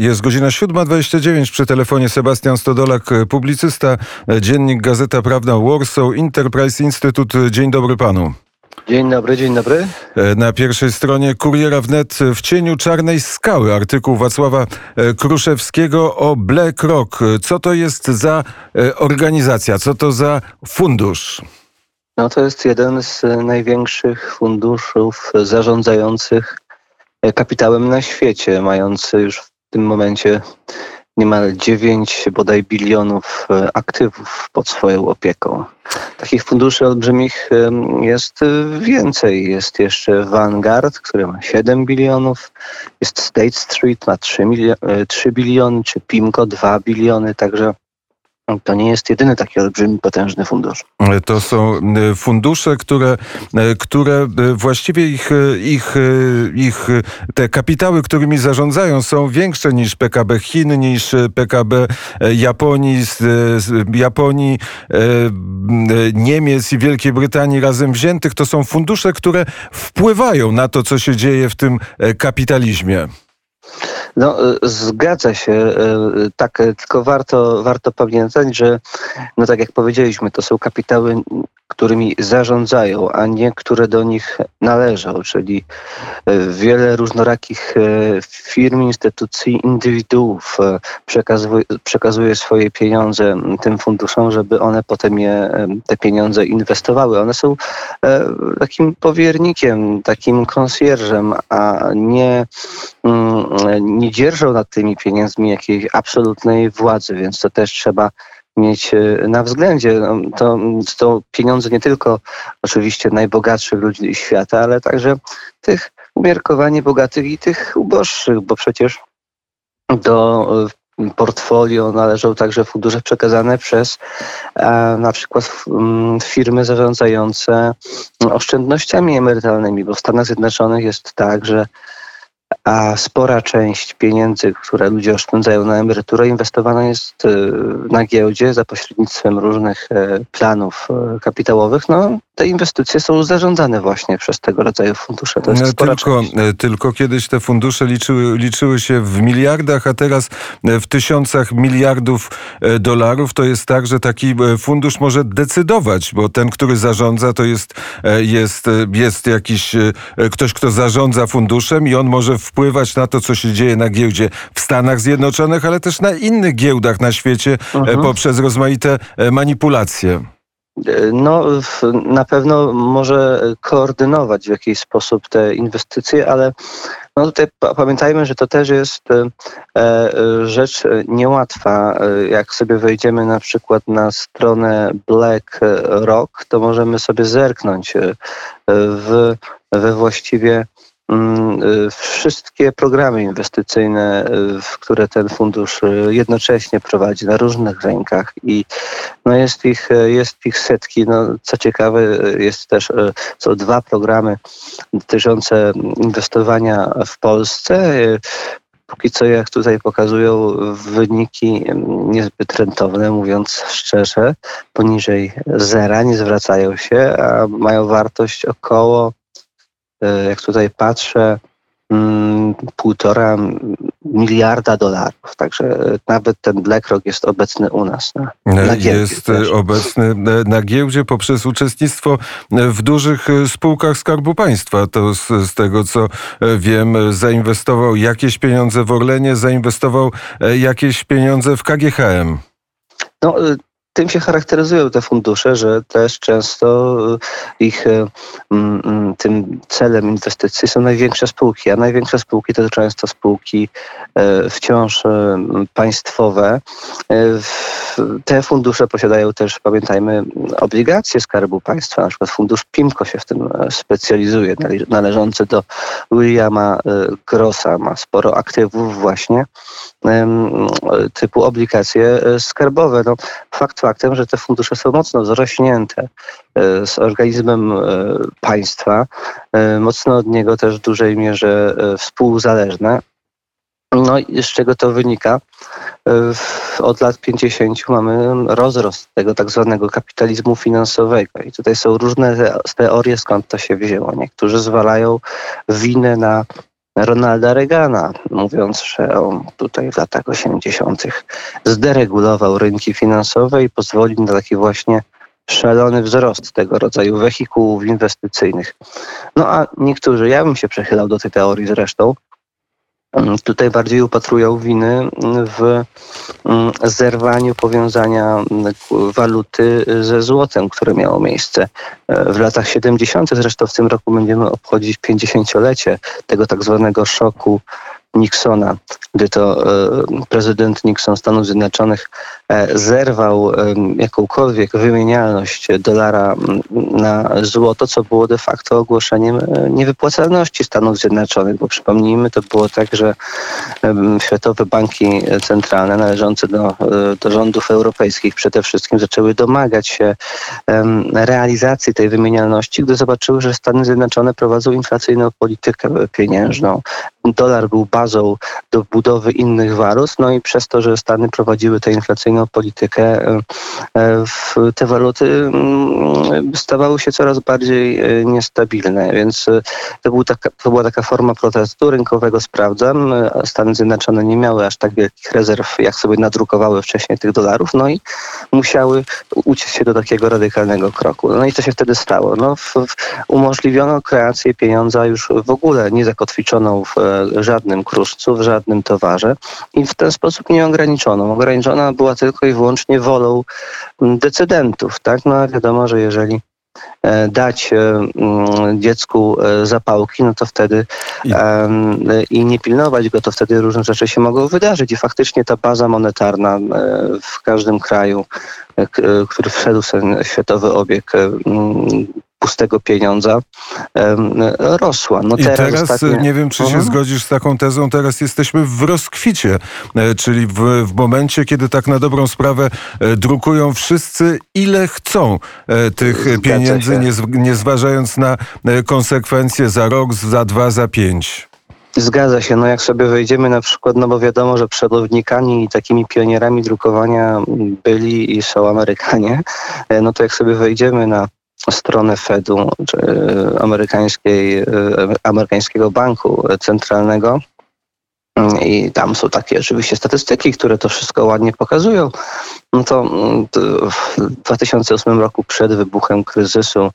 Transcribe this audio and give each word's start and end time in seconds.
Jest 0.00 0.20
godzina 0.20 0.46
7.29 0.46 1.50
przy 1.52 1.66
telefonie 1.66 2.08
Sebastian 2.08 2.56
Stodolak, 2.58 3.02
publicysta, 3.28 3.96
dziennik 4.40 4.82
Gazeta 4.82 5.22
Prawna 5.22 5.58
Warsaw, 5.58 6.04
Enterprise 6.18 6.84
Institute. 6.84 7.50
Dzień 7.50 7.70
dobry 7.70 7.96
panu. 7.96 8.32
Dzień 8.88 9.10
dobry, 9.10 9.36
dzień 9.36 9.54
dobry. 9.54 9.86
Na 10.36 10.52
pierwszej 10.52 10.92
stronie 10.92 11.34
Kuriera 11.34 11.80
Wnet 11.80 12.18
w 12.34 12.40
cieniu 12.40 12.76
czarnej 12.76 13.20
skały 13.20 13.74
artykuł 13.74 14.16
Wacława 14.16 14.66
Kruszewskiego 15.18 16.16
o 16.16 16.36
BlackRock. 16.36 17.18
Co 17.42 17.58
to 17.58 17.72
jest 17.72 18.06
za 18.06 18.44
organizacja? 18.96 19.78
Co 19.78 19.94
to 19.94 20.12
za 20.12 20.40
fundusz? 20.66 21.42
No 22.16 22.28
to 22.28 22.40
jest 22.40 22.64
jeden 22.64 23.02
z 23.02 23.22
największych 23.44 24.34
funduszów 24.34 25.32
zarządzających 25.34 26.58
kapitałem 27.34 27.88
na 27.88 28.02
świecie, 28.02 28.62
mający 28.62 29.20
już 29.20 29.47
w 29.68 29.70
tym 29.70 29.86
momencie 29.86 30.40
niemal 31.16 31.52
9 31.52 32.24
bodaj 32.32 32.62
bilionów 32.62 33.46
e, 33.50 33.68
aktywów 33.74 34.48
pod 34.52 34.68
swoją 34.68 35.08
opieką. 35.08 35.64
Takich 36.16 36.44
funduszy 36.44 36.86
olbrzymich 36.86 37.50
jest 38.00 38.40
więcej. 38.80 39.50
Jest 39.50 39.78
jeszcze 39.78 40.24
Vanguard, 40.24 40.98
który 40.98 41.26
ma 41.26 41.42
7 41.42 41.86
bilionów, 41.86 42.52
jest 43.00 43.20
State 43.20 43.52
Street, 43.52 44.06
ma 44.06 44.16
3, 44.16 44.44
3 45.08 45.32
biliony, 45.32 45.84
czy 45.84 46.00
PIMCO 46.00 46.46
2 46.46 46.80
biliony, 46.80 47.34
także 47.34 47.74
to 48.64 48.74
nie 48.74 48.90
jest 48.90 49.10
jedyny 49.10 49.36
taki 49.36 49.60
olbrzymi, 49.60 49.98
potężny 49.98 50.44
fundusz. 50.44 50.84
To 51.24 51.40
są 51.40 51.74
e, 51.74 52.14
fundusze, 52.14 52.76
które, 52.76 53.16
e, 53.54 53.74
które 53.74 54.14
e, 54.14 54.54
właściwie 54.54 55.08
ich, 55.08 55.30
ich, 55.62 55.94
ich 56.54 56.86
te 57.34 57.48
kapitały, 57.48 58.02
którymi 58.02 58.38
zarządzają, 58.38 59.02
są 59.02 59.28
większe 59.28 59.72
niż 59.72 59.96
PKB 59.96 60.38
Chin, 60.38 60.80
niż 60.80 61.14
PKB 61.34 61.86
Japonii, 62.36 62.98
Japonii, 63.94 64.58
Niemiec 66.14 66.72
i 66.72 66.78
Wielkiej 66.78 67.12
Brytanii 67.12 67.60
razem 67.60 67.92
wziętych. 67.92 68.34
To 68.34 68.46
są 68.46 68.64
fundusze, 68.64 69.12
które 69.12 69.44
wpływają 69.72 70.52
na 70.52 70.68
to, 70.68 70.82
co 70.82 70.98
się 70.98 71.16
dzieje 71.16 71.48
w 71.48 71.56
tym 71.56 71.78
kapitalizmie. 72.18 73.08
No, 74.16 74.52
e, 74.52 74.56
zgadza 74.62 75.34
się. 75.34 75.52
E, 75.52 75.74
tak, 76.36 76.56
tylko 76.56 77.04
warto, 77.04 77.62
warto 77.62 77.92
pamiętać, 77.92 78.56
że 78.56 78.80
no 79.36 79.46
tak 79.46 79.58
jak 79.58 79.72
powiedzieliśmy, 79.72 80.30
to 80.30 80.42
są 80.42 80.58
kapitały 80.58 81.22
którymi 81.68 82.14
zarządzają, 82.18 83.12
a 83.12 83.26
nie 83.26 83.52
które 83.52 83.88
do 83.88 84.02
nich 84.02 84.38
należą, 84.60 85.22
czyli 85.22 85.64
e, 86.26 86.38
wiele 86.38 86.96
różnorakich 86.96 87.74
e, 87.76 87.80
firm, 88.22 88.82
instytucji, 88.82 89.60
indywiduów 89.64 90.56
e, 90.60 90.78
przekazuje, 91.06 91.64
przekazuje 91.84 92.36
swoje 92.36 92.70
pieniądze 92.70 93.36
tym 93.62 93.78
funduszom, 93.78 94.32
żeby 94.32 94.60
one 94.60 94.82
potem 94.82 95.18
je, 95.18 95.50
te 95.86 95.96
pieniądze 95.96 96.46
inwestowały. 96.46 97.20
One 97.20 97.34
są 97.34 97.56
takim 98.60 98.94
powiernikiem, 99.00 100.02
takim 100.02 100.46
konsjerżem, 100.46 101.34
a 101.48 101.88
nie, 101.94 102.46
nie 103.98 104.10
dzierżą 104.10 104.52
nad 104.52 104.70
tymi 104.70 104.96
pieniędzmi 104.96 105.50
jakiejś 105.50 105.86
absolutnej 105.92 106.70
władzy, 106.70 107.14
więc 107.14 107.40
to 107.40 107.50
też 107.50 107.72
trzeba 107.72 108.10
mieć 108.56 108.94
e, 108.94 109.28
na 109.28 109.42
względzie. 109.42 110.00
No, 110.00 110.20
to, 110.36 110.58
to 110.98 111.22
pieniądze 111.30 111.70
nie 111.70 111.80
tylko 111.80 112.20
oczywiście 112.62 113.10
najbogatszych 113.10 113.80
ludzi 113.80 114.14
świata, 114.14 114.60
ale 114.60 114.80
także 114.80 115.16
tych 115.60 115.90
umiarkowanie 116.14 116.82
bogatych 116.82 117.26
i 117.26 117.38
tych 117.38 117.72
uboższych, 117.76 118.40
bo 118.40 118.56
przecież 118.56 118.98
do 119.88 120.48
e, 120.64 121.10
portfolio 121.16 121.92
należą 121.92 122.34
także 122.34 122.64
fundusze 122.64 123.00
przekazane 123.02 123.58
przez 123.58 123.98
na 124.98 125.12
przykład 125.12 125.64
firmy 126.22 126.64
zarządzające 126.64 127.74
oszczędnościami 128.30 129.18
emerytalnymi, 129.18 129.84
bo 129.84 129.94
w 129.94 129.98
Stanach 129.98 130.26
Zjednoczonych 130.26 130.84
jest 130.84 131.12
tak, 131.12 131.44
że 131.44 131.66
a 132.68 132.96
spora 132.96 133.42
część 133.42 133.94
pieniędzy, 133.94 134.52
które 134.62 134.90
ludzie 134.90 135.14
oszczędzają 135.14 135.64
na 135.64 135.76
emeryturę, 135.76 136.28
inwestowana 136.28 136.88
jest 136.88 137.24
e, 137.24 137.28
na 137.90 138.04
giełdzie 138.04 138.54
za 138.54 138.64
pośrednictwem 138.64 139.38
różnych 139.38 139.88
e, 139.90 140.20
planów 140.32 140.88
e, 140.90 141.20
kapitałowych. 141.20 141.88
No, 141.88 142.18
te 142.38 142.46
inwestycje 142.46 143.00
są 143.00 143.24
zarządzane 143.24 143.80
właśnie 143.80 144.18
przez 144.18 144.40
tego 144.40 144.62
rodzaju 144.62 144.94
fundusze. 144.94 145.40
To 145.40 145.50
jest 145.50 145.76
tylko, 145.76 146.22
tylko 146.58 146.92
kiedyś 146.92 147.28
te 147.28 147.40
fundusze 147.40 147.86
liczyły, 147.86 148.38
liczyły 148.38 148.80
się 148.80 149.00
w 149.00 149.22
miliardach, 149.22 149.86
a 149.86 149.94
teraz 149.94 150.28
w 150.64 150.86
tysiącach 150.86 151.52
miliardów 151.52 152.30
dolarów. 152.80 153.34
To 153.34 153.44
jest 153.44 153.66
tak, 153.66 153.86
że 153.86 154.00
taki 154.00 154.34
fundusz 154.58 155.00
może 155.00 155.24
decydować, 155.24 156.14
bo 156.14 156.28
ten, 156.28 156.50
który 156.50 156.76
zarządza, 156.76 157.32
to 157.32 157.44
jest, 157.44 157.74
jest, 158.18 158.66
jest 158.92 159.26
jakiś 159.26 159.76
ktoś, 160.32 160.52
kto 160.52 160.70
zarządza 160.70 161.26
funduszem 161.26 161.88
i 161.88 161.94
on 161.94 162.06
może 162.06 162.38
wpływać 162.38 162.96
na 162.96 163.06
to, 163.06 163.20
co 163.20 163.34
się 163.34 163.52
dzieje 163.52 163.76
na 163.76 163.88
giełdzie 163.90 164.30
w 164.54 164.60
Stanach 164.60 165.00
Zjednoczonych, 165.00 165.64
ale 165.64 165.80
też 165.80 166.00
na 166.00 166.10
innych 166.10 166.54
giełdach 166.54 167.00
na 167.00 167.12
świecie 167.12 167.58
e, 167.74 167.78
mhm. 167.78 168.02
poprzez 168.02 168.38
rozmaite 168.38 168.98
e, 169.16 169.30
manipulacje. 169.30 170.37
E, 170.86 171.12
no, 171.12 171.44
na 171.92 172.24
pewno 172.24 172.72
może 172.72 173.42
koordynować 173.60 174.46
w 174.46 174.50
jakiś 174.50 174.78
sposób 174.78 175.28
te 175.28 175.54
inwestycje, 175.54 176.28
ale 176.28 176.52
no 177.16 177.24
tutaj 177.24 177.46
pamiętajmy, 177.76 178.26
że 178.26 178.34
to 178.34 178.46
też 178.46 178.68
jest 178.68 179.02
rzecz 180.44 180.84
niełatwa. 181.08 181.98
Jak 182.30 182.54
sobie 182.54 182.76
wejdziemy 182.76 183.26
na 183.26 183.40
przykład 183.40 183.82
na 183.88 184.12
stronę 184.12 184.90
BlackRock, 185.06 186.44
to 186.44 186.60
możemy 186.60 186.98
sobie 186.98 187.24
zerknąć 187.24 187.94
w, 188.68 189.34
we 189.72 189.92
właściwie 189.92 190.66
wszystkie 191.90 192.72
programy 192.72 193.22
inwestycyjne, 193.22 194.26
y, 194.26 194.78
które 194.80 195.08
ten 195.08 195.28
fundusz 195.28 195.82
y, 195.82 196.14
jednocześnie 196.14 196.80
prowadzi 196.80 197.26
na 197.26 197.36
różnych 197.36 197.82
rękach 197.82 198.32
i 198.42 198.64
no 199.24 199.36
jest, 199.36 199.64
ich, 199.64 199.88
jest 200.06 200.46
ich 200.46 200.58
setki. 200.58 201.06
No, 201.06 201.26
co 201.42 201.56
ciekawe, 201.56 202.02
jest 202.38 202.66
też, 202.66 202.92
są 203.38 203.54
dwa 203.54 203.82
programy 203.82 204.36
dotyczące 204.92 205.72
inwestowania 205.96 206.90
w 207.06 207.18
Polsce. 207.18 207.94
Póki 208.86 209.10
co, 209.10 209.24
jak 209.24 209.50
tutaj 209.50 209.78
pokazują 209.78 210.56
wyniki 210.74 211.64
niezbyt 211.86 212.56
rentowne, 212.56 213.10
mówiąc 213.10 213.64
szczerze, 213.68 214.34
poniżej 214.72 215.32
zera 215.46 216.02
nie 216.02 216.16
zwracają 216.16 216.76
się, 216.76 217.16
a 217.18 217.46
mają 217.48 217.86
wartość 217.86 218.44
około 218.44 219.12
jak 220.28 220.42
tutaj 220.42 220.70
patrzę, 220.70 221.38
mm, 221.90 222.54
półtora 222.76 223.36
miliarda 224.04 224.76
dolarów. 224.76 225.36
Także 225.36 225.78
nawet 226.08 226.36
ten 226.40 226.62
BlackRock 226.62 227.06
jest 227.06 227.24
obecny 227.24 227.70
u 227.70 227.84
nas. 227.84 228.12
Na, 228.14 228.54
na 228.54 228.74
jest 228.74 229.26
też. 229.26 229.50
obecny 229.50 230.14
na 230.46 230.62
giełdzie 230.62 231.04
poprzez 231.04 231.46
uczestnictwo 231.46 232.18
w 232.50 232.82
dużych 232.82 233.28
spółkach 233.46 233.98
Skarbu 233.98 234.34
Państwa. 234.34 234.86
To 234.86 235.14
z, 235.14 235.28
z 235.28 235.54
tego 235.54 235.84
co 235.84 236.08
wiem, 236.58 237.12
zainwestował 237.12 237.96
jakieś 237.96 238.38
pieniądze 238.38 238.84
w 238.84 238.92
Orlenie, 238.92 239.36
zainwestował 239.36 240.10
jakieś 240.58 241.04
pieniądze 241.04 241.56
w 241.56 241.62
KGHM. 241.62 242.38
No, 243.22 243.34
tym 243.98 244.08
się 244.08 244.20
charakteryzują 244.20 244.90
te 244.90 245.02
fundusze, 245.02 245.56
że 245.56 245.82
też 245.82 246.18
często 246.18 246.98
y, 247.14 247.18
ich 247.60 247.86
y, 247.86 248.06
mm, 248.50 248.82
mm, 248.84 249.16
tym 249.16 249.60
celem 249.68 250.08
inwestycji 250.08 250.68
są 250.68 250.80
największe 250.80 251.26
spółki, 251.26 251.70
a 251.70 251.76
największe 251.76 252.18
spółki 252.18 252.54
to 252.54 252.70
często 252.70 253.06
spółki 253.06 253.68
e, 254.14 254.50
wciąż 254.50 255.06
e, 255.06 255.38
państwowe. 255.74 256.60
E, 257.12 257.24
te 258.24 258.42
fundusze 258.42 258.86
posiadają 258.86 259.32
też, 259.32 259.60
pamiętajmy, 259.60 260.24
obligacje 260.60 261.20
Skarbu 261.20 261.60
Państwa, 261.60 262.02
na 262.02 262.08
przykład 262.08 262.30
fundusz 262.30 262.64
PIMCO 262.64 263.04
się 263.04 263.18
w 263.18 263.24
tym 263.24 263.48
specjalizuje, 263.70 264.54
należący 264.88 265.46
do 265.46 265.62
Williama 266.10 266.78
Grossa, 267.26 267.78
ma 267.78 267.96
sporo 267.96 268.36
aktywów 268.36 269.00
właśnie 269.00 269.44
typu 271.14 271.44
obligacje 271.44 272.20
skarbowe. 272.38 273.02
No, 273.06 273.14
fakt 273.50 273.80
faktem, 273.88 274.14
że 274.14 274.26
te 274.26 274.36
fundusze 274.36 274.76
są 274.76 274.92
mocno 274.92 275.24
zrośnięte 275.24 276.08
e, 276.54 276.86
z 276.86 276.98
organizmem 276.98 277.72
e, 277.72 277.78
państwa, 278.40 279.06
e, 279.52 279.80
mocno 279.80 280.16
od 280.16 280.26
niego 280.26 280.56
też 280.56 280.78
w 280.78 280.82
dużej 280.82 281.16
mierze 281.16 281.76
współzależne. 281.98 283.00
No 283.92 284.16
z 284.42 284.46
czego 284.46 284.74
to 284.74 284.90
wynika? 284.92 285.40
Od 286.78 287.00
lat 287.00 287.18
50 287.18 287.88
mamy 287.88 288.44
rozrost 288.54 289.08
tego 289.14 289.34
tak 289.34 289.50
zwanego 289.50 289.88
kapitalizmu 289.88 290.56
finansowego. 290.56 291.40
I 291.44 291.52
tutaj 291.52 291.76
są 291.76 291.98
różne 291.98 292.58
teorie, 292.76 293.16
skąd 293.16 293.48
to 293.48 293.58
się 293.58 293.76
wzięło. 293.76 294.12
Niektórzy 294.16 294.58
zwalają 294.58 295.20
winę 295.68 296.16
na 296.16 296.44
Ronalda 297.04 297.54
Reagana, 297.54 298.12
mówiąc, 298.30 298.84
że 298.84 299.20
on 299.20 299.44
tutaj 299.56 299.92
w 299.92 299.96
latach 299.96 300.28
80. 300.28 301.02
zderegulował 301.64 302.58
rynki 302.58 302.94
finansowe 302.94 303.64
i 303.64 303.70
pozwolił 303.70 304.24
na 304.24 304.32
taki 304.32 304.56
właśnie 304.56 305.02
szalony 305.50 306.02
wzrost 306.02 306.52
tego 306.52 306.78
rodzaju 306.78 307.16
wehikułów 307.16 307.84
inwestycyjnych. 307.84 308.74
No 309.36 309.48
a 309.48 309.66
niektórzy, 309.76 310.28
ja 310.28 310.44
bym 310.44 310.56
się 310.56 310.68
przechylał 310.68 311.08
do 311.08 311.18
tej 311.18 311.30
teorii 311.30 311.66
zresztą, 311.66 312.14
tutaj 313.44 313.70
bardziej 313.70 314.02
upatrują 314.02 314.58
winy 314.58 315.08
w 315.58 315.84
mm, 316.44 316.72
zerwaniu 316.82 317.54
powiązania 317.54 318.44
mm, 318.50 318.74
waluty 318.90 319.84
ze 320.00 320.22
złotem, 320.22 320.68
które 320.68 320.94
miało 320.94 321.20
miejsce 321.20 321.68
e, 322.08 322.32
w 322.32 322.40
latach 322.40 322.68
70. 322.68 323.30
Zresztą 323.32 323.66
w 323.66 323.72
tym 323.72 323.86
roku 323.86 324.12
będziemy 324.12 324.50
obchodzić 324.50 324.98
50-lecie 324.98 325.98
tego 326.26 326.46
tak 326.46 326.64
zwanego 326.64 327.04
szoku 327.04 327.60
Nixona, 328.14 328.76
gdy 329.14 329.28
to 329.28 329.62
e, 329.62 330.04
prezydent 330.28 330.84
Nixon 330.84 331.16
Stanów 331.16 331.46
Zjednoczonych 331.46 332.10
e, 332.48 332.78
zerwał 332.78 333.52
jakąkolwiek 333.96 334.70
wymienialność 334.72 335.68
dolara 335.78 336.34
na 336.90 337.30
złoto, 337.42 337.86
co 337.86 338.04
było 338.04 338.26
de 338.26 338.38
facto 338.38 338.78
ogłoszeniem 338.78 339.36
e, 339.36 339.70
niewypłacalności 339.70 340.64
Stanów 340.64 340.98
Zjednoczonych, 340.98 341.56
bo 341.56 341.68
przypomnijmy, 341.68 342.30
to 342.30 342.40
było 342.42 342.68
tak, 342.68 342.88
że 342.92 343.14
światowe 344.18 344.66
banki 344.66 345.22
centralne 345.42 345.96
należące 345.96 346.48
do, 346.48 346.76
do 347.20 347.30
rządów 347.30 347.70
europejskich 347.70 348.34
przede 348.34 348.62
wszystkim 348.62 348.98
zaczęły 348.98 349.34
domagać 349.34 349.88
się 349.88 350.16
realizacji 351.12 351.94
tej 351.94 352.08
wymienialności, 352.08 352.82
gdy 352.82 352.96
zobaczyły, 352.96 353.40
że 353.40 353.54
Stany 353.54 353.84
Zjednoczone 353.84 354.34
prowadzą 354.34 354.72
inflacyjną 354.72 355.28
politykę 355.38 355.88
pieniężną. 356.12 356.82
Dolar 357.24 357.68
był 357.68 357.86
bazą 357.90 358.36
do 358.72 358.84
budowy 358.90 359.32
innych 359.32 359.76
walut, 359.76 360.10
no 360.18 360.30
i 360.30 360.40
przez 360.40 360.68
to, 360.68 360.82
że 360.82 360.96
Stany 360.96 361.28
prowadziły 361.28 361.80
tę 361.80 361.92
inflacyjną 361.92 362.46
politykę, 362.46 363.02
e, 363.02 363.40
e, 363.96 364.24
te 364.74 364.86
waluty 364.86 365.24
mm, 365.24 366.56
stawały 366.56 366.98
się 366.98 367.12
coraz 367.12 367.38
bardziej 367.38 368.00
e, 368.00 368.24
niestabilne, 368.24 369.12
więc 369.12 369.46
to, 370.02 370.10
był 370.10 370.24
taka, 370.24 370.50
to 370.62 370.70
była 370.70 370.82
taka 370.82 371.02
forma 371.02 371.34
protestu 371.34 371.90
rynkowego, 371.90 372.40
sprawdzam. 372.40 373.14
Stany 373.44 373.74
Zjednoczone 373.74 374.24
nie 374.24 374.36
miały 374.36 374.66
aż 374.66 374.76
tak 374.76 374.94
wielkich 374.94 375.32
rezerw, 375.32 375.76
jak 375.78 375.94
sobie 375.94 376.16
nadrukowały 376.16 376.82
wcześniej 376.82 377.18
tych 377.18 377.32
dolarów, 377.32 377.74
no 377.74 377.88
i 377.88 378.00
musiały 378.52 379.04
uciec 379.44 379.68
się 379.68 379.84
do 379.84 379.94
takiego 379.94 380.28
radykalnego 380.28 380.92
kroku. 380.92 381.28
No 381.28 381.44
i 381.44 381.52
co 381.52 381.62
się 381.62 381.72
wtedy 381.72 381.94
stało? 381.94 382.36
No, 382.36 382.56
w, 382.56 382.74
w 382.74 382.96
umożliwiono 383.28 384.02
kreację 384.02 384.54
pieniądza 384.54 385.06
już 385.06 385.28
w 385.44 385.50
ogóle 385.50 385.90
niezakotwiczoną 385.90 386.84
w 386.84 386.94
żadnym 387.40 387.84
kruszcu, 387.84 388.36
w 388.36 388.42
żadnym 388.42 388.57
towarze 388.84 389.36
i 389.74 389.86
w 389.86 389.94
ten 389.94 390.12
sposób 390.12 390.50
nie 390.50 390.66
ograniczono. 390.66 391.32
Ograniczona 391.32 391.92
była 391.92 392.14
tylko 392.14 392.46
i 392.46 392.52
wyłącznie 392.52 393.00
wolą 393.00 393.44
mm, 394.02 394.18
decydentów. 394.18 395.00
Tak? 395.00 395.20
No 395.24 395.34
a 395.34 395.48
wiadomo, 395.48 395.88
że 395.88 396.00
jeżeli 396.00 396.40
e, 397.02 397.28
dać 397.28 397.72
e, 397.72 397.76
mm, 397.76 398.82
dziecku 398.82 399.36
e, 399.42 399.66
zapałki, 399.66 400.24
no 400.24 400.34
to 400.34 400.46
wtedy 400.46 400.86
I... 401.24 401.34
i 402.30 402.44
nie 402.44 402.58
pilnować 402.58 403.08
go, 403.08 403.20
to 403.20 403.32
wtedy 403.32 403.60
różne 403.60 403.84
rzeczy 403.84 404.08
się 404.08 404.20
mogą 404.20 404.48
wydarzyć. 404.48 404.92
I 404.92 404.96
faktycznie 404.96 405.44
ta 405.44 405.56
baza 405.56 405.88
monetarna 405.88 406.58
w 407.22 407.42
każdym 407.42 407.78
kraju, 407.78 408.24
który 409.28 409.50
wszedł 409.50 409.82
w 409.82 409.90
ten 409.90 410.24
światowy 410.24 410.72
obieg, 410.72 411.12
pustego 412.38 412.80
pieniądza 412.80 413.38
rosła. 414.80 415.20
No 415.22 415.36
I 415.36 415.44
teraz, 415.44 415.56
teraz 415.56 415.82
ostatnie... 415.90 416.18
nie 416.18 416.34
wiem, 416.34 416.50
czy 416.50 416.56
się 416.56 416.64
mhm. 416.64 416.84
zgodzisz 416.84 417.24
z 417.24 417.28
taką 417.28 417.58
tezą, 417.58 417.90
teraz 417.90 418.20
jesteśmy 418.20 418.64
w 418.64 418.82
rozkwicie, 418.82 419.58
e, 419.94 420.14
czyli 420.14 420.46
w, 420.46 420.60
w 420.86 420.94
momencie, 420.94 421.44
kiedy 421.44 421.68
tak 421.68 421.86
na 421.86 421.98
dobrą 421.98 422.26
sprawę 422.26 422.70
e, 423.00 423.16
drukują 423.16 423.74
wszyscy, 423.74 424.38
ile 424.54 424.88
chcą 424.88 425.38
e, 425.66 425.90
tych 425.90 426.18
Zgadza 426.18 426.40
pieniędzy, 426.40 426.98
nie, 426.98 427.12
nie 427.42 427.54
zważając 427.54 428.16
na 428.16 428.36
konsekwencje 428.86 429.70
za 429.70 429.88
rok, 429.88 430.14
za 430.14 430.44
dwa, 430.44 430.70
za 430.70 430.88
pięć. 430.88 431.48
Zgadza 431.96 432.40
się. 432.40 432.56
No 432.56 432.66
jak 432.66 432.82
sobie 432.82 433.06
wejdziemy 433.06 433.48
na 433.48 433.60
przykład, 433.60 433.96
no 433.96 434.08
bo 434.08 434.18
wiadomo, 434.18 434.58
że 434.58 434.68
przodownikami 434.68 435.64
i 435.64 435.68
takimi 435.68 436.06
pionierami 436.06 436.62
drukowania 436.62 437.40
byli 437.84 438.38
i 438.38 438.42
są 438.42 438.68
Amerykanie, 438.68 439.42
no 440.02 440.12
to 440.12 440.22
jak 440.22 440.32
sobie 440.32 440.54
wejdziemy 440.54 441.06
na 441.06 441.28
stronę 441.70 442.16
Fedu, 442.16 442.70
czy 442.88 442.98
amerykańskiej, 443.60 444.64
amerykańskiego 445.22 445.90
banku 445.90 446.48
centralnego. 446.60 447.40
I 448.62 448.92
tam 448.92 449.14
są 449.14 449.28
takie 449.30 449.58
oczywiście 449.58 449.96
statystyki, 449.96 450.52
które 450.52 450.78
to 450.78 450.88
wszystko 450.88 451.24
ładnie 451.24 451.52
pokazują. 451.52 452.10
No 452.72 452.84
to, 452.84 453.10
to 453.50 453.60
w 453.90 454.16
2008 454.44 455.20
roku 455.20 455.44
przed 455.44 455.74
wybuchem 455.74 456.24
kryzysu 456.24 456.90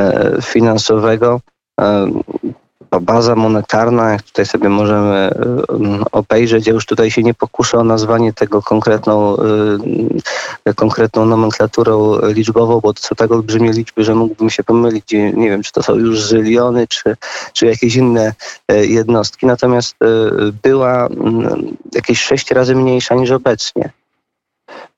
e, 0.00 0.36
finansowego 0.42 1.40
e, 2.96 3.00
baza 3.00 3.34
monetarna, 3.34 4.10
jak 4.10 4.22
tutaj 4.22 4.46
sobie 4.46 4.68
możemy 4.68 5.30
y, 5.30 6.10
obejrzeć, 6.12 6.66
ja 6.66 6.72
już 6.72 6.86
tutaj 6.86 7.10
się 7.10 7.22
nie 7.22 7.34
pokuszę 7.34 7.78
o 7.78 7.84
nazwanie 7.84 8.32
tego 8.32 8.62
konkretną, 8.62 9.36
y, 10.68 10.74
konkretną 10.74 11.26
nomenklaturą 11.26 12.18
liczbową, 12.22 12.80
bo 12.80 12.94
to 12.94 13.02
są 13.02 13.14
tak 13.14 13.32
olbrzymie 13.32 13.72
liczby, 13.72 14.04
że 14.04 14.14
mógłbym 14.14 14.50
się 14.50 14.64
pomylić. 14.64 15.12
Nie 15.12 15.50
wiem, 15.50 15.62
czy 15.62 15.72
to 15.72 15.82
są 15.82 15.94
już 15.94 16.22
zyliony, 16.22 16.86
czy, 16.86 17.16
czy 17.52 17.66
jakieś 17.66 17.96
inne 17.96 18.32
y, 18.72 18.86
jednostki. 18.86 19.46
Natomiast 19.46 19.96
była 20.62 21.06
mm, 21.06 21.76
jakieś 21.94 22.22
sześć 22.22 22.50
razy 22.50 22.74
mniejsza 22.76 23.14
niż 23.14 23.30
obecnie. 23.30 23.92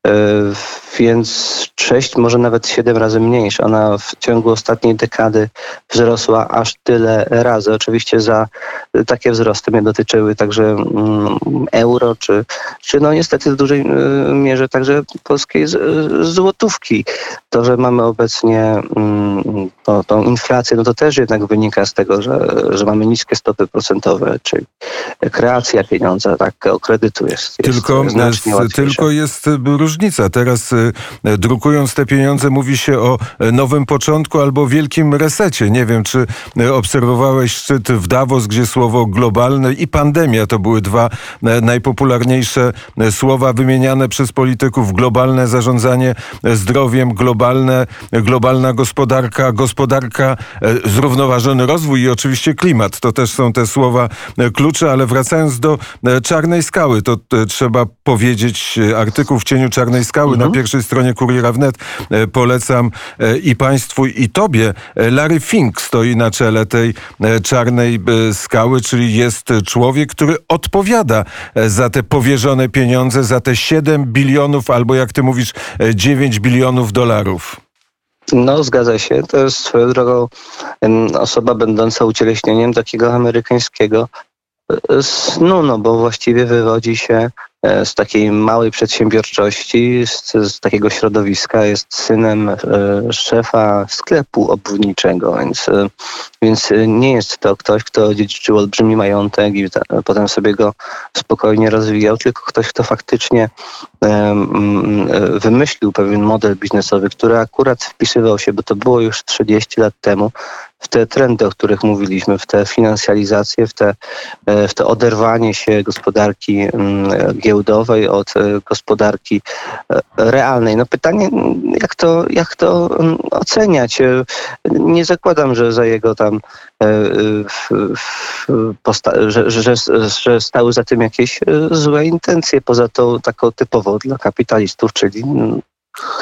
E, 0.06 0.52
więc 0.98 1.70
6, 1.80 2.16
może 2.16 2.38
nawet 2.38 2.68
7 2.68 2.96
razy 2.96 3.20
mniejsza. 3.20 3.64
Ona 3.64 3.98
w 3.98 4.16
ciągu 4.18 4.50
ostatniej 4.50 4.94
dekady 4.94 5.48
wzrosła 5.90 6.48
aż 6.48 6.74
tyle 6.82 7.26
razy. 7.30 7.72
Oczywiście 7.72 8.20
za 8.20 8.48
takie 9.06 9.30
wzrosty 9.30 9.70
mnie 9.70 9.82
dotyczyły 9.82 10.34
także 10.34 10.64
mm, 10.64 11.38
euro, 11.72 12.16
czy, 12.18 12.44
czy 12.82 13.00
no 13.00 13.12
niestety 13.12 13.52
w 13.52 13.56
dużej 13.56 13.80
y, 13.80 14.34
mierze 14.34 14.68
także 14.68 15.02
polskiej 15.22 15.66
złotówki. 16.20 17.04
To, 17.50 17.64
że 17.64 17.76
mamy 17.76 18.02
obecnie 18.02 18.62
mm, 18.96 19.70
to, 19.82 20.04
tą 20.04 20.22
inflację, 20.22 20.76
no 20.76 20.84
to 20.84 20.94
też 20.94 21.16
jednak 21.16 21.46
wynika 21.46 21.86
z 21.86 21.94
tego, 21.94 22.22
że, 22.22 22.48
że 22.70 22.84
mamy 22.84 23.06
niskie 23.06 23.36
stopy 23.36 23.66
procentowe, 23.66 24.36
czyli 24.42 24.66
kreacja 25.32 25.84
pieniądza, 25.84 26.36
tak, 26.36 26.54
kredytu 26.82 27.26
jest, 27.26 27.56
jest 27.58 27.72
tylko, 27.72 28.04
jest, 28.04 28.44
tylko 28.74 29.10
jest 29.10 29.46
różnica. 29.64 29.95
Teraz 30.30 30.72
y, 30.72 30.92
drukując 31.38 31.94
te 31.94 32.06
pieniądze 32.06 32.50
mówi 32.50 32.76
się 32.76 32.98
o 32.98 33.18
nowym 33.52 33.86
początku 33.86 34.40
albo 34.40 34.66
wielkim 34.66 35.14
resecie. 35.14 35.70
Nie 35.70 35.86
wiem, 35.86 36.04
czy 36.04 36.26
obserwowałeś 36.72 37.52
szczyt 37.52 37.92
w 37.92 38.06
Davos, 38.06 38.46
gdzie 38.46 38.66
słowo 38.66 39.06
globalne 39.06 39.72
i 39.72 39.88
pandemia 39.88 40.46
to 40.46 40.58
były 40.58 40.80
dwa 40.80 41.10
najpopularniejsze 41.62 42.72
słowa 43.10 43.52
wymieniane 43.52 44.08
przez 44.08 44.32
polityków. 44.32 44.92
Globalne 44.92 45.48
zarządzanie 45.48 46.14
zdrowiem, 46.44 47.14
globalne, 47.14 47.86
globalna 48.12 48.72
gospodarka, 48.72 49.52
gospodarka, 49.52 50.36
zrównoważony 50.84 51.66
rozwój 51.66 52.00
i 52.00 52.08
oczywiście 52.08 52.54
klimat. 52.54 53.00
To 53.00 53.12
też 53.12 53.30
są 53.30 53.52
te 53.52 53.66
słowa 53.66 54.08
klucze, 54.54 54.92
ale 54.92 55.06
wracając 55.06 55.60
do 55.60 55.78
Czarnej 56.22 56.62
Skały, 56.62 57.02
to 57.02 57.16
trzeba 57.48 57.86
powiedzieć 58.04 58.78
artykuł 58.96 59.38
w 59.38 59.44
cieniu 59.44 59.70
Czarnej 59.86 60.04
Skały 60.04 60.32
mhm. 60.32 60.50
na 60.50 60.54
pierwszej 60.54 60.82
stronie 60.82 61.14
Kuriera 61.14 61.52
Wnet. 61.52 61.74
Polecam 62.32 62.90
i 63.42 63.56
Państwu, 63.56 64.06
i 64.06 64.28
Tobie. 64.28 64.74
Larry 64.96 65.40
Fink 65.40 65.80
stoi 65.80 66.16
na 66.16 66.30
czele 66.30 66.66
tej 66.66 66.94
Czarnej 67.42 68.00
Skały, 68.32 68.80
czyli 68.80 69.14
jest 69.14 69.48
człowiek, 69.66 70.10
który 70.10 70.36
odpowiada 70.48 71.24
za 71.66 71.90
te 71.90 72.02
powierzone 72.02 72.68
pieniądze, 72.68 73.24
za 73.24 73.40
te 73.40 73.56
7 73.56 74.04
bilionów 74.04 74.70
albo 74.70 74.94
jak 74.94 75.12
ty 75.12 75.22
mówisz 75.22 75.52
9 75.94 76.40
bilionów 76.40 76.92
dolarów. 76.92 77.56
No, 78.32 78.64
zgadza 78.64 78.98
się. 78.98 79.22
To 79.22 79.38
jest 79.38 79.58
swoją 79.58 79.92
drogą 79.92 80.28
osoba 81.18 81.54
będąca 81.54 82.04
ucieleśnieniem 82.04 82.72
takiego 82.72 83.14
amerykańskiego 83.14 84.08
e, 84.88 85.02
snu, 85.02 85.62
no 85.62 85.78
bo 85.78 85.98
właściwie 85.98 86.46
wywodzi 86.46 86.96
się 86.96 87.30
E, 87.55 87.55
z 87.84 87.94
takiej 87.94 88.30
małej 88.30 88.70
przedsiębiorczości, 88.70 90.06
z, 90.06 90.32
z 90.32 90.60
takiego 90.60 90.90
środowiska, 90.90 91.64
jest 91.64 91.94
synem 91.94 92.48
e, 92.48 92.56
szefa 93.12 93.86
sklepu 93.88 94.50
obwodniczego, 94.50 95.36
więc, 95.38 95.68
e, 95.68 95.88
więc 96.42 96.72
nie 96.86 97.12
jest 97.12 97.38
to 97.38 97.56
ktoś, 97.56 97.84
kto 97.84 98.14
dziedziczył 98.14 98.58
olbrzymi 98.58 98.96
majątek 98.96 99.54
i 99.54 99.68
potem 100.04 100.28
sobie 100.28 100.54
go 100.54 100.72
spokojnie 101.16 101.70
rozwijał, 101.70 102.16
tylko 102.16 102.42
ktoś, 102.46 102.68
kto 102.68 102.82
faktycznie 102.82 103.48
wymyślił 105.42 105.92
pewien 105.92 106.22
model 106.22 106.56
biznesowy, 106.56 107.10
który 107.10 107.38
akurat 107.38 107.84
wpisywał 107.84 108.38
się, 108.38 108.52
bo 108.52 108.62
to 108.62 108.76
było 108.76 109.00
już 109.00 109.24
30 109.24 109.80
lat 109.80 109.94
temu, 110.00 110.32
w 110.78 110.88
te 110.88 111.06
trendy, 111.06 111.46
o 111.46 111.50
których 111.50 111.82
mówiliśmy, 111.82 112.38
w 112.38 112.46
tę 112.46 112.66
finansjalizację, 112.66 113.66
w 113.66 113.72
te, 113.72 113.94
w 114.46 114.74
te 114.74 114.86
oderwanie 114.86 115.54
się 115.54 115.82
gospodarki 115.82 116.60
mm, 116.60 117.38
giełdowej 117.38 118.08
od 118.08 118.34
gospodarki 118.64 119.42
realnej. 120.16 120.76
No 120.76 120.86
pytanie, 120.86 121.30
jak 121.80 121.94
to, 121.94 122.24
jak 122.30 122.56
to 122.56 122.98
mm, 123.00 123.18
oceniać? 123.30 123.98
Nie 124.70 125.04
zakładam, 125.04 125.54
że 125.54 125.72
za 125.72 125.84
jego 125.84 126.14
tam 126.14 126.40
że, 129.28 129.50
że, 129.50 129.74
że 130.22 130.40
stały 130.40 130.72
za 130.72 130.84
tym 130.84 131.00
jakieś 131.00 131.40
złe 131.70 132.04
intencje, 132.04 132.60
poza 132.60 132.88
tą 132.88 133.20
taką 133.20 133.52
typową 133.52 133.98
dla 133.98 134.18
kapitalistów, 134.18 134.92
czyli 134.92 135.24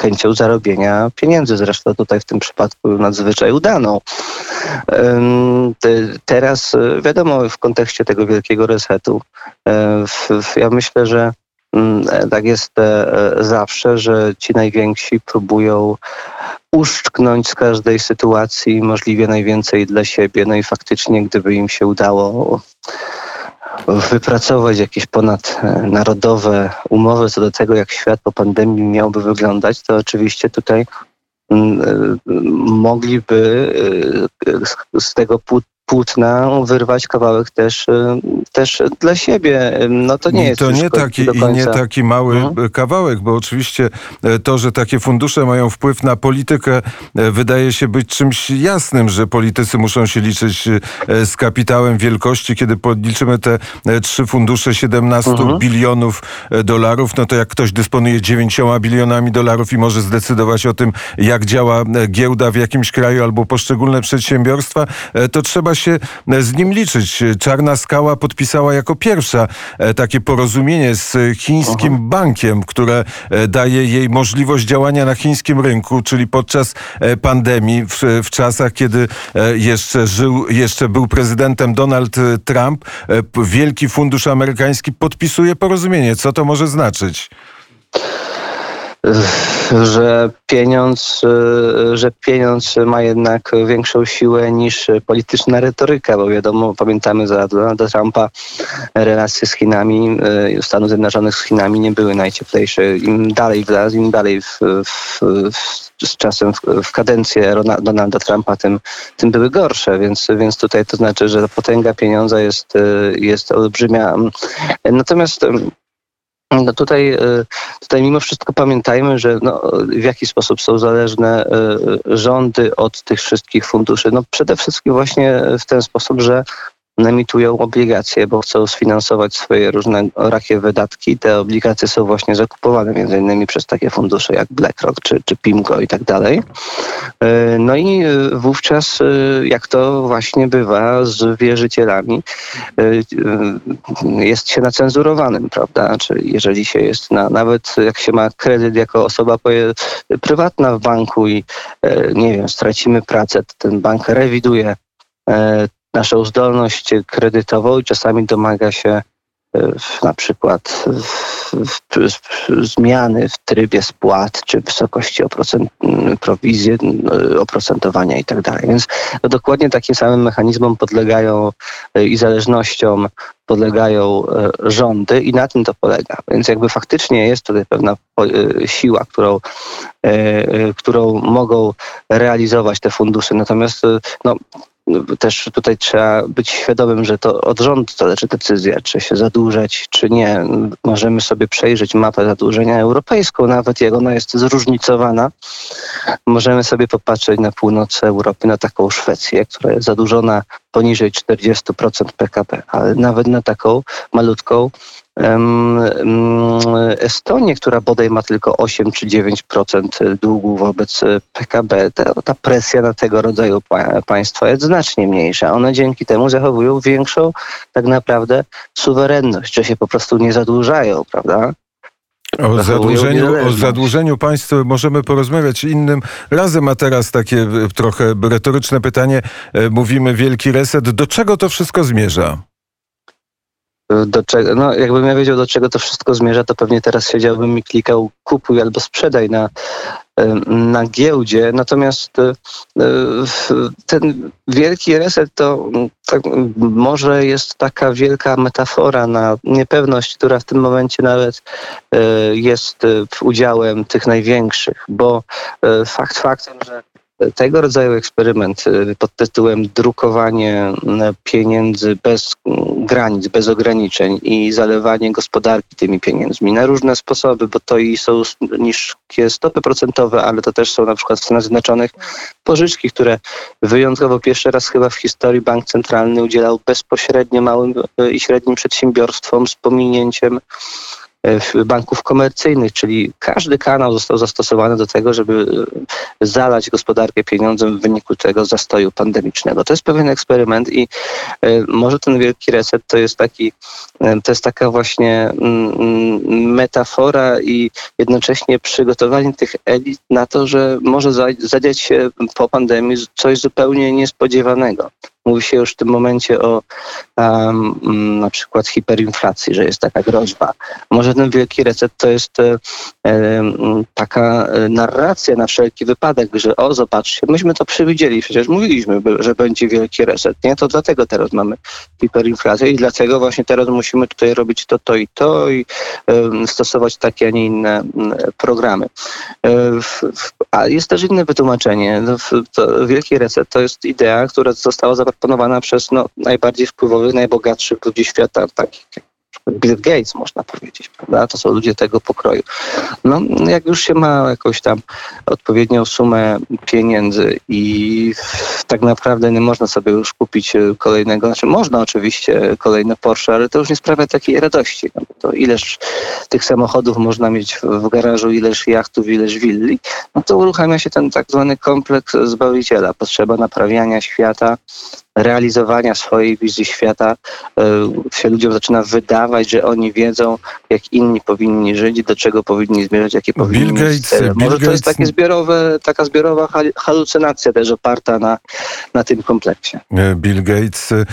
chęcią 0.05 0.33
zarobienia 0.33 1.11
pieniędzy, 1.15 1.57
zresztą 1.57 1.95
tutaj 1.95 2.19
w 2.19 2.25
tym 2.25 2.39
przypadku 2.39 2.97
nadzwyczaj 2.97 3.51
udaną. 3.51 4.01
Teraz 6.25 6.75
e, 6.75 7.01
wiadomo, 7.01 7.49
w 7.49 7.57
kontekście 7.57 8.05
tego 8.05 8.25
wielkiego 8.25 8.67
resetu, 8.67 9.21
e, 9.67 10.05
ja 10.55 10.69
myślę, 10.69 11.05
że 11.05 11.33
mm, 11.73 12.05
e, 12.11 12.27
tak 12.27 12.45
jest 12.45 12.71
zawsze, 13.39 13.97
że 13.97 14.33
ci 14.39 14.53
najwięksi 14.53 15.19
próbują 15.19 15.95
uszczknąć 16.71 17.47
z 17.47 17.55
każdej 17.55 17.99
sytuacji 17.99 18.81
możliwie 18.81 19.27
najwięcej 19.27 19.85
dla 19.85 20.05
siebie. 20.05 20.45
No 20.45 20.55
i 20.55 20.63
faktycznie, 20.63 21.23
gdyby 21.23 21.53
im 21.53 21.69
się 21.69 21.87
udało 21.87 22.61
wypracować 23.87 24.79
jakieś 24.79 25.05
ponadnarodowe 25.05 26.69
umowy 26.89 27.29
co 27.29 27.41
do 27.41 27.51
tego, 27.51 27.75
jak 27.75 27.91
świat 27.91 28.19
po 28.23 28.31
pandemii 28.31 28.83
miałby 28.83 29.21
wyglądać, 29.21 29.81
to 29.81 29.95
oczywiście 29.95 30.49
tutaj 30.49 30.85
mm, 31.49 31.81
y, 31.81 32.17
mogliby 32.65 33.73
y, 34.47 35.01
z 35.01 35.13
tego 35.13 35.39
płótna 35.85 36.49
wyrwać 36.65 37.07
kawałek 37.07 37.51
też, 37.51 37.87
y, 37.87 38.21
też 38.51 38.83
dla 38.99 39.15
siebie. 39.15 39.79
No 39.89 40.17
to 40.17 40.31
nie 40.31 40.43
jest 40.43 40.59
to 40.59 40.71
nie 40.71 40.89
taki, 40.89 41.21
I 41.21 41.53
nie 41.53 41.65
taki 41.65 42.03
mały 42.03 42.35
mhm. 42.37 42.69
kawałek, 42.69 43.19
bo 43.19 43.35
oczywiście 43.35 43.89
e, 44.23 44.39
to, 44.39 44.57
że 44.57 44.71
takie 44.71 44.99
fundusze 44.99 45.45
mają 45.45 45.69
wpływ 45.69 46.03
na 46.03 46.15
politykę, 46.15 46.81
e, 47.15 47.31
wydaje 47.31 47.73
się 47.73 47.87
być 47.87 48.09
czymś 48.09 48.49
jasnym, 48.49 49.09
że 49.09 49.27
politycy 49.27 49.77
muszą 49.77 50.05
się 50.05 50.21
liczyć 50.21 50.67
e, 51.07 51.25
z 51.25 51.35
kapitałem 51.37 51.97
wielkości. 51.97 52.55
Kiedy 52.55 52.77
podliczymy 52.77 53.39
te 53.39 53.59
trzy 54.01 54.25
fundusze 54.25 54.75
17 54.75 55.31
mhm. 55.31 55.59
bilionów 55.59 56.23
dolarów, 56.63 57.17
no 57.17 57.25
to 57.25 57.35
jak 57.35 57.47
ktoś 57.47 57.71
dysponuje 57.71 58.21
9 58.21 58.61
bilionami 58.79 59.31
dolarów 59.31 59.73
i 59.73 59.77
może 59.77 60.01
zdecydować 60.01 60.65
o 60.65 60.73
tym, 60.73 60.91
jak 61.17 61.45
działa 61.45 61.83
giełda 62.07 62.51
w 62.51 62.55
jakimś 62.55 62.91
kraju 62.91 63.23
albo 63.23 63.45
poszczególne 63.45 64.01
przedsiębiorstwa, 64.01 64.87
to 65.31 65.41
trzeba 65.41 65.74
się 65.75 65.99
e, 66.31 66.41
z 66.41 66.53
nim 66.53 66.73
liczyć. 66.73 67.23
Czarna 67.39 67.75
Skała 67.75 68.15
podpisała 68.15 68.73
jako 68.73 68.95
pierwsza 68.95 69.47
e, 69.77 69.93
takie 69.93 70.21
porozumienie 70.21 70.95
z 70.95 71.37
chińskim 71.37 71.93
Aha. 71.93 72.03
bankiem, 72.03 72.63
które 72.63 73.05
e, 73.29 73.47
daje 73.47 73.85
jej 73.85 74.09
możliwość 74.09 74.65
działania 74.65 75.05
na 75.05 75.15
chińskim 75.15 75.59
rynku, 75.59 76.01
czyli 76.01 76.27
podczas 76.27 76.73
pandemii, 77.21 77.85
w, 77.85 78.01
w 78.23 78.29
czasach, 78.29 78.73
kiedy 78.73 79.07
jeszcze 79.55 80.07
żył, 80.07 80.45
jeszcze 80.49 80.89
był 80.89 81.07
prezydentem 81.07 81.73
Donald 81.73 82.15
Trump, 82.45 82.85
Wielki 83.43 83.89
Fundusz 83.89 84.27
Amerykański 84.27 84.93
podpisuje 84.93 85.55
porozumienie. 85.55 86.15
Co 86.15 86.33
to 86.33 86.45
może 86.45 86.67
znaczyć? 86.67 87.29
Że 89.83 90.29
pieniądz, 90.45 91.21
e, 91.23 91.97
że 91.97 92.11
pieniądz 92.25 92.75
ma 92.85 93.01
jednak 93.01 93.51
większą 93.67 94.05
siłę 94.05 94.51
niż 94.51 94.87
polityczna 95.05 95.59
retoryka, 95.59 96.17
bo 96.17 96.27
wiadomo, 96.27 96.73
pamiętamy 96.75 97.27
za 97.27 97.47
Donalda 97.47 97.87
Trumpa 97.87 98.29
relacje 98.95 99.47
z 99.47 99.53
Chinami, 99.53 100.17
e, 100.57 100.61
Stanów 100.61 100.89
Zjednoczonych 100.89 101.35
z 101.35 101.43
Chinami 101.43 101.79
nie 101.79 101.91
były 101.91 102.15
najcieplejsze. 102.15 102.97
Im 102.97 103.33
dalej 103.33 103.65
w 103.65 103.69
las, 103.69 103.93
im 103.93 104.11
dalej 104.11 104.41
w, 104.41 104.59
w, 104.85 105.19
w, 105.53 106.07
z 106.07 106.17
czasem 106.17 106.53
w, 106.83 106.91
kadencję 106.91 107.55
Donalda 107.81 108.19
Trumpa, 108.19 108.57
tym, 108.57 108.79
tym 109.17 109.31
były 109.31 109.49
gorsze, 109.49 109.99
więc, 109.99 110.27
więc 110.37 110.57
tutaj 110.57 110.85
to 110.85 110.97
znaczy, 110.97 111.29
że 111.29 111.49
potęga 111.49 111.93
pieniądza 111.93 112.39
jest, 112.39 112.75
e, 112.75 112.79
jest 113.17 113.51
olbrzymia. 113.51 114.15
Natomiast 114.83 115.45
no 116.51 116.73
tutaj, 116.73 117.09
e, 117.09 117.17
tutaj 117.79 118.01
mimo 118.01 118.19
wszystko 118.19 118.53
pamiętajmy, 118.53 119.19
że 119.19 119.39
no, 119.41 119.61
w 119.87 120.03
jaki 120.03 120.25
sposób 120.25 120.61
są 120.61 120.79
zależne 120.79 121.45
e, 121.45 121.77
rządy 122.05 122.75
od 122.75 123.01
tych 123.01 123.19
wszystkich 123.19 123.65
funduszy. 123.65 124.11
No 124.11 124.23
przede 124.29 124.55
wszystkim 124.55 124.93
właśnie 124.93 125.41
w 125.59 125.65
ten 125.65 125.81
sposób, 125.81 126.21
że 126.21 126.43
emitują 126.97 127.57
obligacje, 127.57 128.27
bo 128.27 128.41
chcą 128.41 128.67
sfinansować 128.67 129.35
swoje 129.35 129.71
różne 129.71 130.07
rakie 130.15 130.59
wydatki. 130.59 131.17
Te 131.17 131.39
obligacje 131.39 131.87
są 131.87 132.05
właśnie 132.05 132.35
zakupowane 132.35 132.93
między 132.93 133.17
innymi 133.17 133.47
przez 133.47 133.65
takie 133.65 133.89
fundusze 133.89 134.33
jak 134.33 134.47
BlackRock 134.51 135.01
czy, 135.01 135.21
czy 135.25 135.35
PIMGO 135.35 135.79
i 135.79 135.87
tak 135.87 136.03
dalej. 136.03 136.41
E, 137.19 137.57
no 137.59 137.75
i 137.75 138.03
e, 138.03 138.09
wówczas, 138.33 138.99
e, 139.01 139.47
jak 139.47 139.67
to 139.67 140.07
właśnie 140.07 140.47
bywa 140.47 141.05
z 141.05 141.39
wierzycielami, 141.39 142.23
jest 144.17 144.49
się 144.49 144.61
na 144.61 144.71
cenzurowanym, 144.71 145.49
prawda? 145.49 145.97
Czyli 145.97 146.33
jeżeli 146.33 146.65
się 146.65 146.79
jest 146.79 147.11
na, 147.11 147.29
nawet 147.29 147.75
jak 147.85 147.97
się 147.97 148.11
ma 148.11 148.29
kredyt 148.37 148.75
jako 148.75 149.05
osoba 149.05 149.37
prywatna 150.21 150.77
w 150.77 150.81
banku 150.81 151.27
i 151.27 151.43
nie 152.13 152.37
wiem, 152.37 152.49
stracimy 152.49 153.01
pracę, 153.01 153.43
ten 153.57 153.81
bank 153.81 154.09
rewiduje 154.09 154.75
naszą 155.95 156.25
zdolność 156.25 156.89
kredytową 157.07 157.79
i 157.79 157.83
czasami 157.83 158.25
domaga 158.25 158.71
się 158.71 158.89
e, 158.89 159.71
na 160.03 160.13
przykład 160.13 160.85
zmiany 162.61 163.29
w 163.29 163.37
trybie 163.45 163.81
spłat 163.81 164.41
czy 164.45 164.61
wysokości 164.61 165.23
oprocent, 165.23 165.69
prowizji, 166.19 166.77
oprocentowania 167.39 168.17
i 168.17 168.25
tak. 168.25 168.67
Więc 168.67 168.87
no 169.23 169.29
dokładnie 169.29 169.69
takim 169.69 169.95
samym 169.95 170.23
mechanizmom 170.23 170.77
podlegają 170.77 171.51
e, 171.93 172.05
i 172.05 172.17
zależnościom 172.17 173.07
podlegają 173.45 174.23
e, 174.27 174.49
rządy 174.71 175.21
i 175.21 175.33
na 175.33 175.47
tym 175.47 175.63
to 175.63 175.73
polega. 175.73 176.17
Więc 176.27 176.47
jakby 176.47 176.69
faktycznie 176.69 177.27
jest 177.27 177.45
tutaj 177.45 177.65
pewna 177.65 177.97
siła, 178.65 179.05
którą, 179.09 179.39
którą 180.75 181.13
mogą 181.13 181.73
realizować 182.09 182.79
te 182.79 182.89
fundusze. 182.89 183.35
Natomiast 183.35 183.81
no, 184.23 184.35
też 185.19 185.49
tutaj 185.53 185.77
trzeba 185.77 186.27
być 186.27 186.49
świadomym, 186.49 187.05
że 187.05 187.17
to 187.17 187.41
od 187.41 187.59
rządu 187.59 187.93
zależy 187.97 188.27
decyzja, 188.27 188.81
czy 188.81 188.99
się 188.99 189.15
zadłużać, 189.15 189.87
czy 189.89 190.09
nie. 190.09 190.45
Możemy 190.83 191.21
sobie 191.21 191.47
przejrzeć 191.47 191.93
mapę 191.93 192.25
zadłużenia 192.25 192.79
europejską, 192.79 193.47
nawet 193.47 193.81
jak 193.81 193.93
ona 193.93 194.13
jest 194.13 194.37
zróżnicowana. 194.37 195.31
Możemy 196.27 196.63
sobie 196.63 196.87
popatrzeć 196.87 197.39
na 197.39 197.51
północ 197.51 198.03
Europy, 198.03 198.47
na 198.47 198.57
taką 198.57 198.89
Szwecję, 198.89 199.45
która 199.45 199.73
jest 199.73 199.85
zadłużona 199.85 200.43
poniżej 200.71 201.11
40% 201.11 202.05
PKB, 202.17 202.61
ale 202.67 202.95
nawet 202.95 203.27
na 203.27 203.41
taką 203.41 203.81
malutką 204.13 204.69
Estonię, 206.99 207.55
która 207.55 207.81
bodaj 207.81 208.09
ma 208.09 208.23
tylko 208.23 208.57
8 208.57 208.91
czy 208.91 209.07
9% 209.07 210.15
długu 210.21 210.57
wobec 210.57 211.01
PKB, 211.33 211.91
ta, 211.91 212.13
ta 212.23 212.35
presja 212.41 212.81
na 212.81 212.93
tego 212.93 213.21
rodzaju 213.21 213.61
państwa 214.05 214.49
jest 214.49 214.63
znacznie 214.63 215.07
mniejsza. 215.07 215.53
One 215.53 215.73
dzięki 215.73 216.05
temu 216.05 216.29
zachowują 216.29 216.79
większą 216.79 217.31
tak 217.73 217.85
naprawdę 217.85 218.43
suwerenność, 218.73 219.55
że 219.55 219.63
się 219.63 219.75
po 219.75 219.87
prostu 219.87 220.17
nie 220.17 220.33
zadłużają, 220.33 221.03
prawda? 221.11 221.53
O 222.39 222.63
zadłużeniu, 222.63 223.47
o 223.47 223.51
zadłużeniu 223.51 224.17
państw 224.17 224.51
możemy 224.65 225.03
porozmawiać 225.03 225.63
innym 225.63 226.01
razem, 226.31 226.67
a 226.67 226.75
teraz 226.75 227.11
takie 227.11 227.41
e, 227.41 227.47
trochę 227.75 228.13
retoryczne 228.29 228.81
pytanie. 228.81 229.21
E, 229.53 229.69
mówimy 229.69 230.13
wielki 230.13 230.51
reset. 230.51 230.89
Do 230.89 231.07
czego 231.07 231.37
to 231.37 231.49
wszystko 231.49 231.83
zmierza? 231.83 232.37
Do 233.89 234.23
czego, 234.23 234.55
no 234.55 234.73
jakbym 234.73 235.05
ja 235.05 235.15
wiedział, 235.15 235.37
do 235.37 235.47
czego 235.47 235.69
to 235.69 235.79
wszystko 235.79 236.13
zmierza, 236.13 236.43
to 236.43 236.55
pewnie 236.55 236.81
teraz 236.81 237.09
siedziałbym 237.09 237.57
i 237.57 237.63
klikał 237.63 238.09
kupuj 238.23 238.61
albo 238.61 238.79
sprzedaj 238.79 239.29
na, 239.29 239.49
na 240.47 240.85
giełdzie. 240.85 241.51
Natomiast 241.53 242.19
e, 242.19 242.33
ten 243.85 244.31
wielki 244.47 244.97
reset 244.97 245.29
to 245.35 245.69
tak, 246.05 246.21
może 246.57 247.25
jest 247.25 247.55
taka 247.55 247.93
wielka 247.93 248.37
metafora 248.37 249.07
na 249.07 249.37
niepewność, 249.43 250.17
która 250.17 250.39
w 250.39 250.43
tym 250.43 250.59
momencie 250.59 251.03
nawet 251.03 251.41
e, 251.91 251.99
jest 252.35 252.77
udziałem 253.21 253.85
tych 253.85 254.07
największych, 254.07 254.85
bo 254.87 255.23
e, 255.61 255.85
fakt 255.85 256.17
faktem, 256.17 256.57
że 256.65 256.83
tego 257.35 257.61
rodzaju 257.61 257.93
eksperyment 257.93 258.63
pod 258.99 259.15
tytułem 259.15 259.67
drukowanie 259.75 260.73
pieniędzy 261.23 261.97
bez 262.03 262.35
granic, 262.77 263.27
bez 263.27 263.47
ograniczeń 263.47 264.19
i 264.23 264.51
zalewanie 264.51 265.11
gospodarki 265.11 265.75
tymi 265.75 265.99
pieniędzmi 265.99 266.53
na 266.53 266.65
różne 266.65 266.95
sposoby, 266.95 267.47
bo 267.47 267.59
to 267.59 267.77
i 267.77 267.97
są 267.97 268.21
niskie 268.59 269.29
stopy 269.29 269.61
procentowe, 269.61 270.23
ale 270.23 270.41
to 270.41 270.53
też 270.53 270.71
są 270.71 270.85
na 270.85 270.95
przykład 270.95 271.19
w 271.19 271.23
Stanach 271.23 271.43
Zjednoczonych 271.43 271.91
pożyczki, 272.43 272.89
które 272.89 273.19
wyjątkowo 273.61 274.19
pierwszy 274.19 274.51
raz 274.51 274.67
chyba 274.67 274.89
w 274.89 274.95
historii 274.95 275.41
bank 275.41 275.65
centralny 275.65 276.23
udzielał 276.23 276.59
bezpośrednio 276.65 277.41
małym 277.41 277.73
i 278.11 278.19
średnim 278.19 278.55
przedsiębiorstwom 278.55 279.47
z 279.47 279.55
pominięciem 279.55 280.39
banków 281.65 282.03
komercyjnych, 282.03 282.73
czyli 282.73 283.11
każdy 283.19 283.57
kanał 283.57 283.91
został 283.91 284.17
zastosowany 284.17 284.77
do 284.77 284.87
tego, 284.87 285.13
żeby 285.13 285.65
e, 286.21 286.25
zalać 286.25 286.69
gospodarkę 286.69 287.23
pieniądzem 287.23 287.77
w 287.77 287.81
wyniku 287.81 288.15
tego 288.15 288.45
zastoju 288.45 288.91
pandemicznego. 288.91 289.63
To 289.63 289.73
jest 289.73 289.83
pewien 289.83 290.09
eksperyment 290.09 290.69
i 290.69 290.87
e, 291.41 291.61
może 291.67 291.99
ten 291.99 292.19
wielki 292.19 292.51
reset 292.51 292.81
to 292.87 292.97
jest 292.97 293.17
taki, 293.17 293.51
to 294.23 294.31
jest 294.31 294.43
taka 294.43 294.71
właśnie 294.71 295.29
mm, 295.41 295.71
mm, 295.71 296.53
metafora 296.53 297.39
i 297.41 297.71
jednocześnie 297.99 298.59
przygotowanie 298.59 299.33
tych 299.33 299.55
elit 299.65 299.99
na 300.09 300.25
to, 300.27 300.47
że 300.47 300.77
może 300.81 301.13
zadziać 301.39 301.79
się 301.79 302.09
po 302.35 302.49
pandemii 302.49 302.97
coś 303.15 303.39
zupełnie 303.39 303.91
niespodziewanego. 303.91 304.91
Mówi 305.25 305.41
się 305.41 305.57
już 305.57 305.71
w 305.71 305.75
tym 305.75 305.87
momencie 305.87 306.41
o 306.41 306.61
um, 307.17 307.79
na 308.19 308.29
przykład 308.29 308.67
hiperinflacji, 308.67 309.55
że 309.55 309.65
jest 309.65 309.79
taka 309.79 310.01
groźba. 310.01 310.51
Może 310.91 311.13
ten 311.13 311.29
wielki 311.29 311.63
reset 311.63 311.91
to 311.97 312.09
jest 312.09 312.39
e, 312.39 312.57
e, 313.07 313.43
taka 313.93 314.47
narracja 314.69 315.35
na 315.35 315.47
wszelki 315.47 315.85
wypadek, 315.85 316.29
że 316.33 316.55
o 316.55 316.73
zobaczcie, 316.73 317.21
myśmy 317.29 317.53
to 317.53 317.65
przewidzieli, 317.65 318.21
przecież 318.21 318.47
mówiliśmy, 318.47 319.01
że 319.19 319.35
będzie 319.35 319.67
wielki 319.67 320.05
reset, 320.05 320.37
nie? 320.43 320.55
To 320.55 320.67
dlatego 320.67 321.05
teraz 321.05 321.33
mamy 321.33 321.55
hiperinflację 322.01 322.71
i 322.71 322.75
dlatego 322.75 323.19
właśnie 323.19 323.45
teraz 323.45 323.67
musimy 323.67 324.07
tutaj 324.07 324.33
robić 324.33 324.65
to, 324.65 324.79
to 324.79 324.95
i 324.95 325.07
to 325.07 325.49
i 325.49 325.65
e, 326.07 326.47
stosować 326.47 326.97
takie, 326.97 327.27
a 327.27 327.29
nie 327.29 327.45
inne 327.45 327.83
programy. 328.37 328.85
E, 329.45 329.71
a 330.51 330.67
jest 330.67 330.89
też 330.89 331.03
inne 331.03 331.25
wytłumaczenie. 331.25 332.01
No, 332.01 332.17
wielki 332.87 333.17
reset 333.17 333.49
to 333.49 333.61
jest 333.61 333.85
idea, 333.85 334.27
która 334.27 334.51
została 334.51 334.95
zaproponowana 334.95 335.14
zaproponowana 335.15 335.61
przez 335.61 335.91
no, 335.91 336.05
najbardziej 336.17 336.67
wpływowych, 336.67 337.13
najbogatszych 337.13 337.85
ludzi 337.85 338.05
świata, 338.05 338.45
takich 338.55 338.87
jak 338.95 339.05
Bill 339.49 339.75
Gates, 339.75 340.15
można 340.15 340.43
powiedzieć, 340.43 340.89
prawda? 340.89 341.27
To 341.27 341.37
są 341.37 341.49
ludzie 341.49 341.75
tego 341.75 342.01
pokroju. 342.01 342.41
No, 343.03 343.21
jak 343.47 343.65
już 343.65 343.81
się 343.81 343.93
ma 343.93 344.29
jakąś 344.29 344.61
tam 344.61 344.81
odpowiednią 345.25 345.85
sumę 345.85 346.37
pieniędzy 346.65 347.39
i 347.47 348.13
tak 348.67 348.81
naprawdę 348.81 349.31
nie 349.31 349.41
można 349.41 349.67
sobie 349.67 349.91
już 349.91 350.13
kupić 350.13 350.53
kolejnego, 350.77 351.27
znaczy 351.27 351.45
można 351.45 351.79
oczywiście 351.79 352.55
kolejne 352.57 352.95
Porsche, 352.95 353.35
ale 353.35 353.49
to 353.49 353.59
już 353.59 353.69
nie 353.69 353.75
sprawia 353.75 354.07
takiej 354.07 354.39
radości. 354.39 354.91
No, 354.95 355.01
to 355.19 355.31
ileż 355.31 355.79
tych 356.29 356.45
samochodów 356.45 356.97
można 356.97 357.29
mieć 357.29 357.59
w 357.63 357.89
garażu, 357.89 358.31
ileż 358.31 358.67
jachtów, 358.67 359.07
ileż 359.07 359.37
willi, 359.37 359.79
no 360.15 360.23
to 360.23 360.37
uruchamia 360.37 360.79
się 360.79 360.89
ten 360.89 361.09
tak 361.09 361.25
zwany 361.29 361.57
kompleks 361.57 362.17
zbawiciela, 362.23 362.93
potrzeba 362.93 363.37
naprawiania 363.37 364.01
świata, 364.01 364.57
realizowania 365.15 365.95
swojej 365.95 366.37
wizji 366.37 366.65
świata 366.65 367.15
e, 367.59 367.63
się 368.13 368.29
ludziom 368.29 368.51
zaczyna 368.51 368.83
wydawać, 368.83 369.49
że 369.49 369.63
oni 369.63 369.93
wiedzą, 369.93 370.37
jak 370.69 370.93
inni 370.93 371.21
powinni 371.21 371.75
żyć, 371.75 372.03
do 372.03 372.15
czego 372.15 372.43
powinni 372.43 372.85
zmierzać, 372.85 373.13
jakie 373.13 373.33
powinni 373.33 373.65
Bill 373.65 373.73
Gates, 373.73 374.21
Bill 374.21 374.33
Może 374.35 374.59
to 374.59 374.71
jest 374.71 374.83
takie 374.83 375.05
zbiorowe, 375.05 375.79
taka 375.83 376.05
zbiorowa 376.05 376.47
halucynacja 376.75 377.53
też 377.53 377.71
oparta 377.71 378.19
na, 378.19 378.37
na 378.93 379.03
tym 379.03 379.23
kompleksie. 379.23 379.77
E, 379.91 380.15
Bill 380.15 380.43
Gates 380.43 380.91
e, 380.91 381.05